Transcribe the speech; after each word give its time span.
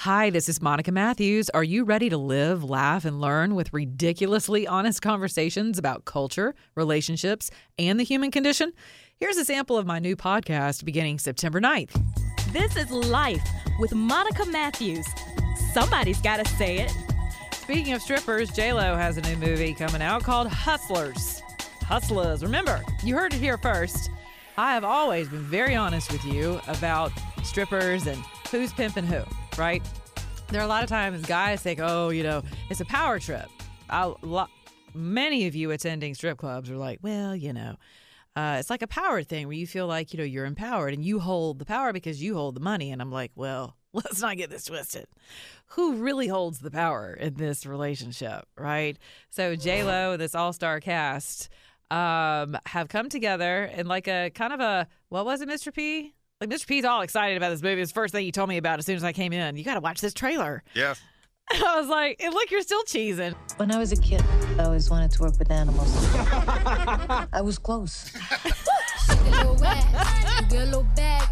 Hi, 0.00 0.28
this 0.28 0.46
is 0.50 0.60
Monica 0.60 0.92
Matthews. 0.92 1.48
Are 1.50 1.64
you 1.64 1.82
ready 1.82 2.10
to 2.10 2.18
live, 2.18 2.62
laugh, 2.62 3.06
and 3.06 3.18
learn 3.18 3.54
with 3.54 3.72
ridiculously 3.72 4.66
honest 4.68 5.00
conversations 5.00 5.78
about 5.78 6.04
culture, 6.04 6.54
relationships, 6.74 7.50
and 7.78 7.98
the 7.98 8.04
human 8.04 8.30
condition? 8.30 8.74
Here's 9.16 9.38
a 9.38 9.44
sample 9.44 9.78
of 9.78 9.86
my 9.86 9.98
new 9.98 10.14
podcast 10.14 10.84
beginning 10.84 11.18
September 11.18 11.62
9th. 11.62 11.98
This 12.52 12.76
is 12.76 12.90
Life 12.90 13.42
with 13.80 13.94
Monica 13.94 14.44
Matthews. 14.44 15.06
Somebody's 15.72 16.20
got 16.20 16.44
to 16.44 16.54
say 16.56 16.76
it. 16.76 16.92
Speaking 17.52 17.94
of 17.94 18.02
strippers, 18.02 18.56
Lo 18.58 18.96
has 18.96 19.16
a 19.16 19.22
new 19.22 19.36
movie 19.36 19.72
coming 19.72 20.02
out 20.02 20.22
called 20.22 20.48
Hustlers. 20.48 21.40
Hustlers. 21.80 22.42
Remember, 22.42 22.82
you 23.02 23.16
heard 23.16 23.32
it 23.32 23.40
here 23.40 23.56
first. 23.56 24.10
I 24.58 24.74
have 24.74 24.84
always 24.84 25.30
been 25.30 25.44
very 25.44 25.74
honest 25.74 26.12
with 26.12 26.24
you 26.26 26.60
about 26.68 27.12
strippers 27.44 28.06
and 28.06 28.22
who's 28.50 28.74
pimping 28.74 29.06
who, 29.06 29.22
right? 29.58 29.82
There 30.48 30.60
are 30.60 30.64
a 30.64 30.68
lot 30.68 30.82
of 30.82 30.88
times 30.88 31.24
guys 31.26 31.62
think, 31.62 31.80
oh, 31.82 32.10
you 32.10 32.22
know, 32.22 32.42
it's 32.70 32.80
a 32.80 32.84
power 32.84 33.18
trip. 33.18 33.48
I, 33.90 34.12
lo- 34.22 34.46
many 34.94 35.46
of 35.46 35.54
you 35.54 35.70
attending 35.70 36.14
strip 36.14 36.38
clubs 36.38 36.70
are 36.70 36.76
like, 36.76 36.98
well, 37.02 37.34
you 37.34 37.52
know, 37.52 37.76
uh, 38.36 38.56
it's 38.60 38.70
like 38.70 38.82
a 38.82 38.86
power 38.86 39.22
thing 39.22 39.46
where 39.46 39.56
you 39.56 39.66
feel 39.66 39.86
like, 39.86 40.12
you 40.12 40.18
know, 40.18 40.24
you're 40.24 40.44
empowered 40.44 40.92
and 40.92 41.04
you 41.04 41.18
hold 41.18 41.58
the 41.58 41.64
power 41.64 41.92
because 41.92 42.22
you 42.22 42.34
hold 42.34 42.54
the 42.54 42.60
money. 42.60 42.92
And 42.92 43.00
I'm 43.00 43.10
like, 43.10 43.32
well, 43.34 43.76
let's 43.92 44.20
not 44.20 44.36
get 44.36 44.50
this 44.50 44.64
twisted. 44.64 45.06
Who 45.70 45.94
really 45.94 46.28
holds 46.28 46.58
the 46.58 46.70
power 46.70 47.14
in 47.14 47.34
this 47.34 47.64
relationship, 47.64 48.46
right? 48.56 48.98
So 49.30 49.56
J 49.56 49.82
Lo, 49.84 50.16
this 50.16 50.34
all 50.34 50.52
star 50.52 50.80
cast, 50.80 51.48
um, 51.90 52.58
have 52.66 52.88
come 52.88 53.08
together 53.08 53.64
in 53.64 53.86
like 53.86 54.06
a 54.06 54.30
kind 54.34 54.52
of 54.52 54.60
a 54.60 54.86
what 55.08 55.24
was 55.24 55.40
it, 55.40 55.48
Mr. 55.48 55.72
P? 55.72 56.14
Like 56.40 56.50
Mr. 56.50 56.66
P's 56.66 56.84
all 56.84 57.00
excited 57.00 57.38
about 57.38 57.48
this 57.48 57.62
movie. 57.62 57.80
It's 57.80 57.90
the 57.92 57.94
first 57.94 58.12
thing 58.12 58.24
he 58.24 58.30
told 58.32 58.50
me 58.50 58.58
about 58.58 58.78
as 58.78 58.84
soon 58.84 58.96
as 58.96 59.04
I 59.04 59.12
came 59.12 59.32
in. 59.32 59.56
You 59.56 59.64
got 59.64 59.74
to 59.74 59.80
watch 59.80 60.02
this 60.02 60.12
trailer. 60.12 60.62
Yes. 60.74 61.00
I 61.50 61.80
was 61.80 61.88
like, 61.88 62.20
and 62.22 62.34
look, 62.34 62.50
you're 62.50 62.60
still 62.60 62.82
cheesing. 62.84 63.34
When 63.56 63.72
I 63.72 63.78
was 63.78 63.92
a 63.92 63.96
kid, 63.96 64.22
I 64.58 64.64
always 64.64 64.90
wanted 64.90 65.12
to 65.12 65.22
work 65.22 65.38
with 65.38 65.50
animals. 65.50 65.88
I 67.32 67.40
was 67.42 67.56
close. 67.56 68.12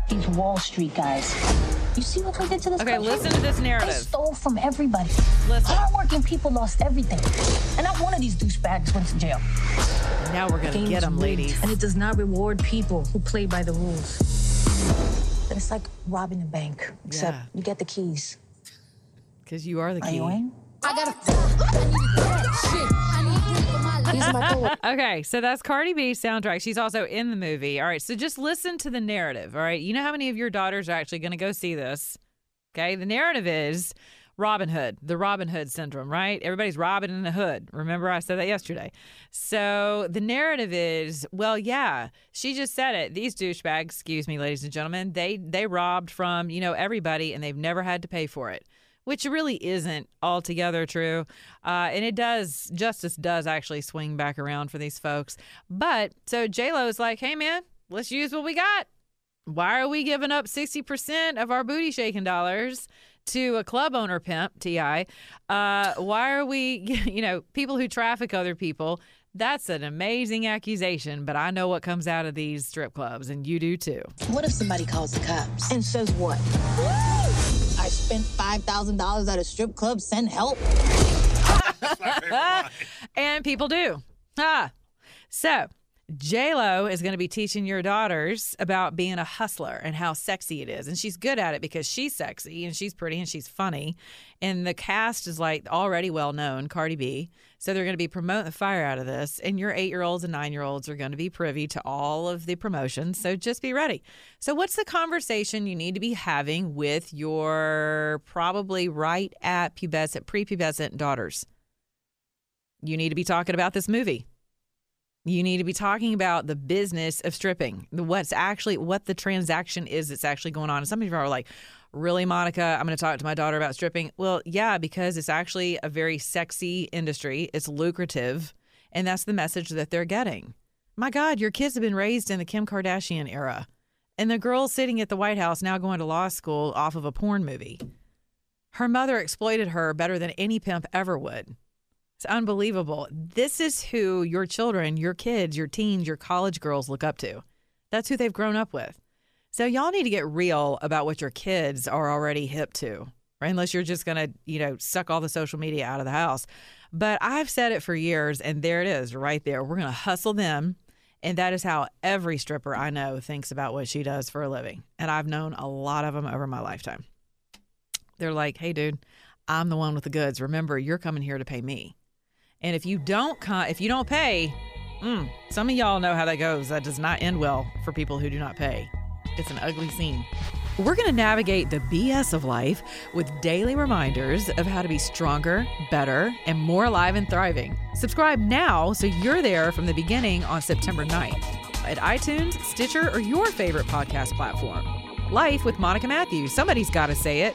These 0.09 0.29
Wall 0.29 0.57
Street 0.59 0.95
guys. 0.95 1.35
You 1.97 2.03
see 2.03 2.23
what 2.23 2.35
they 2.35 2.49
did 2.49 2.63
to 2.63 2.71
this 2.71 2.81
Okay, 2.81 2.93
country? 2.93 3.11
listen 3.11 3.31
to 3.33 3.41
this 3.41 3.61
narrative. 3.61 3.89
They 3.91 3.95
stole 3.95 4.33
from 4.35 4.57
everybody. 4.57 5.11
Listen. 5.49 5.65
Hardworking 5.77 6.23
people 6.23 6.51
lost 6.51 6.81
everything. 6.81 7.19
And 7.77 7.85
not 7.85 8.01
one 8.01 8.15
of 8.15 8.21
these 8.21 8.35
douchebags 8.37 8.95
went 8.95 9.07
to 9.09 9.19
jail. 9.19 9.39
Now 10.33 10.49
we're 10.49 10.59
going 10.61 10.73
to 10.73 10.79
Game 10.79 10.89
get 10.89 11.03
them, 11.03 11.19
ladies. 11.19 11.61
And 11.63 11.71
it 11.71 11.79
does 11.79 11.95
not 11.95 12.17
reward 12.17 12.63
people 12.63 13.05
who 13.07 13.19
play 13.19 13.45
by 13.47 13.63
the 13.63 13.73
rules. 13.73 14.44
But 15.49 15.57
it's 15.57 15.71
like 15.71 15.83
robbing 16.09 16.43
a 16.43 16.47
bank, 16.47 16.91
except 17.07 17.35
Yeah. 17.37 17.43
you 17.55 17.63
get 17.63 17.79
the 17.79 17.85
keys. 17.85 18.39
Because 19.45 19.67
you 19.67 19.81
are 19.81 19.93
the 19.95 20.01
key. 20.01 20.09
Are 20.09 20.13
you 20.13 20.29
in? 20.29 20.53
Okay, 24.85 25.23
so 25.23 25.41
that's 25.41 25.63
Cardi 25.63 25.93
B 25.93 26.13
soundtrack. 26.13 26.61
She's 26.63 26.79
also 26.79 27.05
in 27.07 27.31
the 27.31 27.37
movie. 27.37 27.81
All 27.81 27.87
right, 27.87 28.01
so 28.03 28.15
just 28.15 28.39
listen 28.39 28.79
to 28.79 28.91
the 28.91 29.01
narrative. 29.01 29.57
All 29.57 29.63
right, 29.63 29.81
you 29.81 29.93
know 29.93 30.03
how 30.03 30.13
many 30.13 30.29
of 30.29 30.37
your 30.37 30.51
daughters 30.51 30.89
are 30.89 30.93
actually 30.93 31.19
going 31.21 31.33
to 31.33 31.37
go 31.37 31.53
see 31.53 31.75
this? 31.75 32.17
Okay, 32.75 32.95
the 32.97 33.07
narrative 33.07 33.47
is 33.47 33.95
Robin 34.37 34.69
Hood, 34.69 34.99
the 35.03 35.17
Robin 35.17 35.49
Hood 35.49 35.71
syndrome, 35.71 36.11
right? 36.11 36.43
Everybody's 36.43 36.77
Robin 36.77 37.11
in 37.11 37.23
the 37.23 37.33
hood. 37.33 37.69
Remember, 37.73 38.11
I 38.11 38.19
said 38.19 38.39
that 38.39 38.47
yesterday. 38.47 38.91
So 39.31 40.09
the 40.11 40.21
narrative 40.21 40.73
is, 40.73 41.27
well, 41.31 41.57
yeah, 41.57 42.09
she 42.33 42.55
just 42.55 42.75
said 42.75 42.95
it. 42.95 43.15
These 43.15 43.35
douchebags, 43.35 43.85
excuse 43.85 44.27
me, 44.27 44.39
ladies 44.39 44.65
and 44.65 44.73
gentlemen, 44.73 45.13
they 45.13 45.37
they 45.37 45.67
robbed 45.67 46.11
from 46.11 46.51
you 46.51 46.61
know 46.61 46.73
everybody, 46.73 47.33
and 47.33 47.43
they've 47.43 47.57
never 47.57 47.83
had 47.83 48.03
to 48.03 48.09
pay 48.09 48.27
for 48.27 48.51
it 48.51 48.67
which 49.05 49.25
really 49.25 49.57
isn't 49.65 50.09
altogether 50.23 50.87
true. 50.87 51.27
Uh, 51.65 51.91
and 51.93 52.05
it 52.05 52.15
does, 52.15 52.71
justice 52.75 53.17
does 53.17 53.47
actually 53.47 53.83
swing 53.83 54.17
back 54.17 54.39
around 54.39 54.71
for 54.71 54.79
these 54.79 54.99
folks. 54.99 55.37
But 55.71 56.15
so 56.27 56.47
Lo 56.59 56.89
is 56.89 56.99
like, 56.99 57.21
hey, 57.21 57.35
man, 57.35 57.63
let's 57.91 58.11
use 58.11 58.33
what 58.33 58.45
we 58.45 58.55
got. 58.55 58.87
Why 59.47 59.81
are 59.81 59.89
we 59.89 60.05
giving 60.05 60.31
up 60.31 60.47
60% 60.47 61.43
of 61.43 61.51
our 61.51 61.65
booty 61.65 61.91
shaking 61.91 62.25
dollars 62.25 62.89
to 63.27 63.57
a 63.57 63.65
club 63.65 63.95
owner 63.95 64.19
pimp, 64.19 64.59
T.I.? 64.59 65.07
Uh, 65.51 65.95
why 65.99 66.33
are 66.35 66.47
we, 66.47 66.77
you 67.05 67.21
know, 67.21 67.43
people 67.53 67.79
who 67.79 67.87
traffic 67.87 68.33
other 68.33 68.55
people? 68.55 69.01
That's 69.35 69.69
an 69.69 69.83
amazing 69.83 70.47
accusation, 70.47 71.25
but 71.25 71.37
I 71.37 71.51
know 71.51 71.69
what 71.69 71.83
comes 71.83 72.07
out 72.07 72.25
of 72.25 72.35
these 72.35 72.67
strip 72.67 72.95
clubs, 72.95 73.31
and 73.31 73.47
you 73.47 73.59
do 73.59 73.77
too. 73.77 74.01
What 74.29 74.45
if 74.45 74.53
somebody 74.53 74.87
calls 74.87 75.11
the 75.11 75.21
cops? 75.21 75.73
And 75.73 75.85
says 75.85 76.11
what? 76.13 76.39
I 76.39 77.89
spent 77.89 78.23
$5,000 78.23 79.33
at 79.33 79.39
a 79.39 79.45
strip 79.45 79.75
club, 79.75 80.01
send 80.01 80.31
help. 80.31 80.57
and 83.17 83.45
people 83.45 83.69
do. 83.69 84.03
Ah. 84.39 84.71
So, 85.29 85.67
Lo 86.09 86.87
is 86.87 87.01
going 87.01 87.13
to 87.13 87.19
be 87.19 87.29
teaching 87.29 87.65
your 87.65 87.81
daughters 87.81 88.55
about 88.59 88.95
being 88.95 89.19
a 89.19 89.25
hustler 89.25 89.81
and 89.83 89.95
how 89.95 90.13
sexy 90.13 90.61
it 90.61 90.69
is. 90.69 90.87
And 90.87 90.99
she's 90.99 91.17
good 91.17 91.39
at 91.39 91.55
it 91.55 91.63
because 91.63 91.87
she's 91.87 92.15
sexy 92.15 92.65
and 92.67 92.77
she's 92.77 92.93
pretty 92.93 93.19
and 93.19 93.29
she's 93.29 93.49
funny. 93.49 93.97
And 94.43 94.67
the 94.67 94.75
cast 94.75 95.27
is 95.27 95.41
like 95.41 95.67
already 95.69 96.11
well 96.11 96.35
known, 96.35 96.69
Cardi 96.69 96.97
B. 96.97 97.31
So 97.57 97.73
they're 97.73 97.85
going 97.85 97.95
to 97.95 97.99
be 97.99 98.09
promoting 98.09 98.45
the 98.45 98.53
fire 98.53 98.85
out 98.85 98.99
of 98.99 99.07
this. 99.07 99.39
And 99.39 99.59
your 99.59 99.73
eight 99.73 99.89
year 99.89 100.03
olds 100.03 100.25
and 100.25 100.33
nine 100.33 100.53
year 100.53 100.63
olds 100.63 100.91
are 100.91 100.97
going 100.97 101.13
to 101.13 101.17
be 101.17 101.31
privy 101.31 101.67
to 101.69 101.81
all 101.87 102.29
of 102.29 102.45
the 102.45 102.57
promotions. 102.57 103.19
So 103.19 103.35
just 103.35 103.63
be 103.63 103.73
ready. 103.73 104.03
So, 104.41 104.55
what's 104.55 104.77
the 104.77 104.85
conversation 104.85 105.67
you 105.67 105.75
need 105.75 105.95
to 105.95 106.01
be 106.01 106.13
having 106.13 106.75
with 106.75 107.15
your 107.15 108.21
probably 108.27 108.91
right 108.91 109.33
at 109.41 109.75
pubescent, 109.77 110.25
prepubescent 110.25 110.99
daughters? 110.99 111.47
You 112.83 112.99
need 112.99 113.09
to 113.09 113.15
be 113.15 113.25
talking 113.25 113.55
about 113.55 113.73
this 113.73 113.89
movie. 113.89 114.27
You 115.27 115.43
need 115.43 115.57
to 115.57 115.65
be 115.65 115.73
talking 115.73 116.13
about 116.13 116.47
the 116.47 116.57
business 116.57 117.21
of 117.23 117.35
stripping, 117.35 117.87
what's 117.91 118.33
actually 118.33 118.77
what 118.77 119.07
the 119.07 119.15
transaction 119.15 119.87
is 119.87 120.09
that's 120.09 120.25
actually 120.25 120.51
going 120.51 120.69
on. 120.69 120.79
And 120.79 120.89
some 120.89 121.01
people 121.01 121.17
are 121.17 121.29
like, 121.29 121.47
"Really, 121.93 122.27
Monica? 122.27 122.77
I'm 122.79 122.85
going 122.87 122.97
to 122.97 123.01
talk 123.01 123.19
to 123.19 123.25
my 123.25 123.33
daughter 123.33 123.57
about 123.57 123.75
stripping." 123.75 124.11
Well, 124.19 124.43
yeah, 124.45 124.77
because 124.77 125.17
it's 125.17 125.31
actually 125.31 125.79
a 125.83 125.89
very 125.89 126.19
sexy 126.19 126.91
industry. 126.93 127.49
It's 127.55 127.69
lucrative, 127.69 128.53
and 128.93 129.07
that's 129.07 129.25
the 129.25 129.33
message 129.33 129.71
that 129.71 129.91
they're 129.91 130.05
getting. 130.05 130.53
My 130.95 131.09
God, 131.09 131.41
your 131.41 131.51
kids 131.51 131.75
have 131.75 131.83
been 131.83 131.95
raised 131.95 132.31
in 132.31 132.39
the 132.39 132.45
Kim 132.45 132.67
Kardashian 132.67 133.33
era, 133.33 133.67
and 134.19 134.31
the 134.31 134.39
girl 134.39 134.69
sitting 134.69 135.01
at 135.01 135.09
the 135.09 135.17
White 135.17 135.39
House 135.39 135.63
now 135.63 135.79
going 135.79 136.01
to 136.01 136.05
law 136.05 136.29
school 136.29 136.73
off 136.77 136.97
of 136.97 137.07
a 137.07 137.13
porn 137.13 137.47
movie. 137.47 137.81
Her 138.73 138.89
mother 138.89 139.19
exploited 139.19 139.69
her 139.69 139.95
better 139.95 140.19
than 140.19 140.31
any 140.33 140.61
pimp 140.61 140.85
ever 140.93 141.19
would. 141.19 141.57
It's 142.25 142.33
unbelievable. 142.33 143.07
This 143.11 143.61
is 143.61 143.83
who 143.83 144.23
your 144.23 144.47
children, 144.47 144.97
your 144.97 145.13
kids, 145.13 145.59
your 145.59 145.67
teens, 145.67 146.07
your 146.07 146.17
college 146.17 146.59
girls 146.59 146.89
look 146.89 147.05
up 147.05 147.19
to. 147.19 147.45
That's 147.91 148.09
who 148.09 148.17
they've 148.17 148.33
grown 148.33 148.57
up 148.57 148.73
with. 148.73 148.99
So 149.51 149.67
y'all 149.67 149.91
need 149.91 150.05
to 150.05 150.11
get 150.11 150.27
real 150.27 150.79
about 150.81 151.05
what 151.05 151.21
your 151.21 151.29
kids 151.29 151.87
are 151.87 152.11
already 152.11 152.47
hip 152.47 152.73
to, 152.75 153.09
right? 153.43 153.49
Unless 153.49 153.75
you're 153.75 153.83
just 153.83 154.07
going 154.07 154.17
to, 154.17 154.33
you 154.47 154.59
know, 154.59 154.79
suck 154.79 155.11
all 155.11 155.21
the 155.21 155.29
social 155.29 155.59
media 155.59 155.85
out 155.85 156.01
of 156.01 156.07
the 156.07 156.13
house. 156.13 156.47
But 156.95 157.19
I've 157.21 157.51
said 157.51 157.73
it 157.73 157.83
for 157.83 157.95
years, 157.95 158.41
and 158.41 158.63
there 158.63 158.81
it 158.81 158.89
is 158.89 159.15
right 159.15 159.45
there. 159.45 159.63
We're 159.63 159.77
going 159.77 159.89
to 159.89 159.93
hustle 159.93 160.33
them. 160.33 160.77
And 161.23 161.37
that 161.37 161.53
is 161.53 161.63
how 161.63 161.89
every 162.03 162.39
stripper 162.39 162.75
I 162.75 162.89
know 162.89 163.21
thinks 163.21 163.51
about 163.51 163.75
what 163.75 163.87
she 163.87 164.03
does 164.03 164.31
for 164.31 164.43
a 164.43 164.49
living. 164.49 164.83
And 164.99 165.11
I've 165.11 165.27
known 165.27 165.53
a 165.53 165.69
lot 165.69 166.07
of 166.07 166.15
them 166.15 166.25
over 166.25 166.47
my 166.47 166.61
lifetime. 166.61 167.05
They're 168.17 168.33
like, 168.33 168.57
hey, 168.57 168.73
dude, 168.73 169.05
I'm 169.47 169.69
the 169.69 169.77
one 169.77 169.95
with 169.95 170.05
the 170.05 170.11
goods. 170.11 170.41
Remember, 170.41 170.79
you're 170.79 170.97
coming 170.97 171.23
here 171.23 171.37
to 171.37 171.45
pay 171.45 171.61
me. 171.61 171.97
And 172.65 172.75
if 172.75 172.87
you 172.87 172.97
don't 172.97 173.39
con- 173.41 173.69
if 173.69 173.79
you 173.79 173.89
don't 173.89 174.09
pay, 174.09 174.53
mm, 175.03 175.29
some 175.51 175.69
of 175.69 175.77
y'all 175.77 176.01
know 176.01 176.15
how 176.15 176.25
that 176.25 176.37
goes. 176.37 176.71
That 176.71 176.83
does 176.83 176.99
not 176.99 177.21
end 177.21 177.39
well 177.39 177.71
for 177.85 177.93
people 177.93 178.19
who 178.19 178.31
do 178.31 178.39
not 178.39 178.57
pay. 178.57 178.91
It's 179.37 179.51
an 179.51 179.59
ugly 179.59 179.91
scene. 179.91 180.25
We're 180.79 180.95
going 180.95 181.07
to 181.07 181.13
navigate 181.13 181.69
the 181.69 181.81
BS 181.81 182.33
of 182.33 182.45
life 182.45 182.83
with 183.13 183.31
daily 183.43 183.77
reminders 183.77 184.49
of 184.49 184.67
how 184.67 184.81
to 184.81 184.89
be 184.89 184.97
stronger, 184.97 185.67
better, 185.91 186.35
and 186.47 186.59
more 186.59 186.87
alive 186.87 187.17
and 187.17 187.29
thriving. 187.29 187.77
Subscribe 187.95 188.39
now 188.39 188.95
so 188.95 189.07
you're 189.07 189.43
there 189.43 189.71
from 189.71 189.85
the 189.85 189.93
beginning 189.93 190.43
on 190.45 190.63
September 190.63 191.05
9th 191.05 191.45
at 191.85 191.99
iTunes, 191.99 192.55
Stitcher, 192.65 193.11
or 193.11 193.21
your 193.21 193.47
favorite 193.47 193.87
podcast 193.87 194.33
platform. 194.33 194.87
Life 195.31 195.67
with 195.67 195.79
Monica 195.79 196.09
Matthews. 196.09 196.53
Somebody's 196.53 196.91
got 196.91 197.07
to 197.09 197.15
say 197.15 197.43
it. 197.43 197.55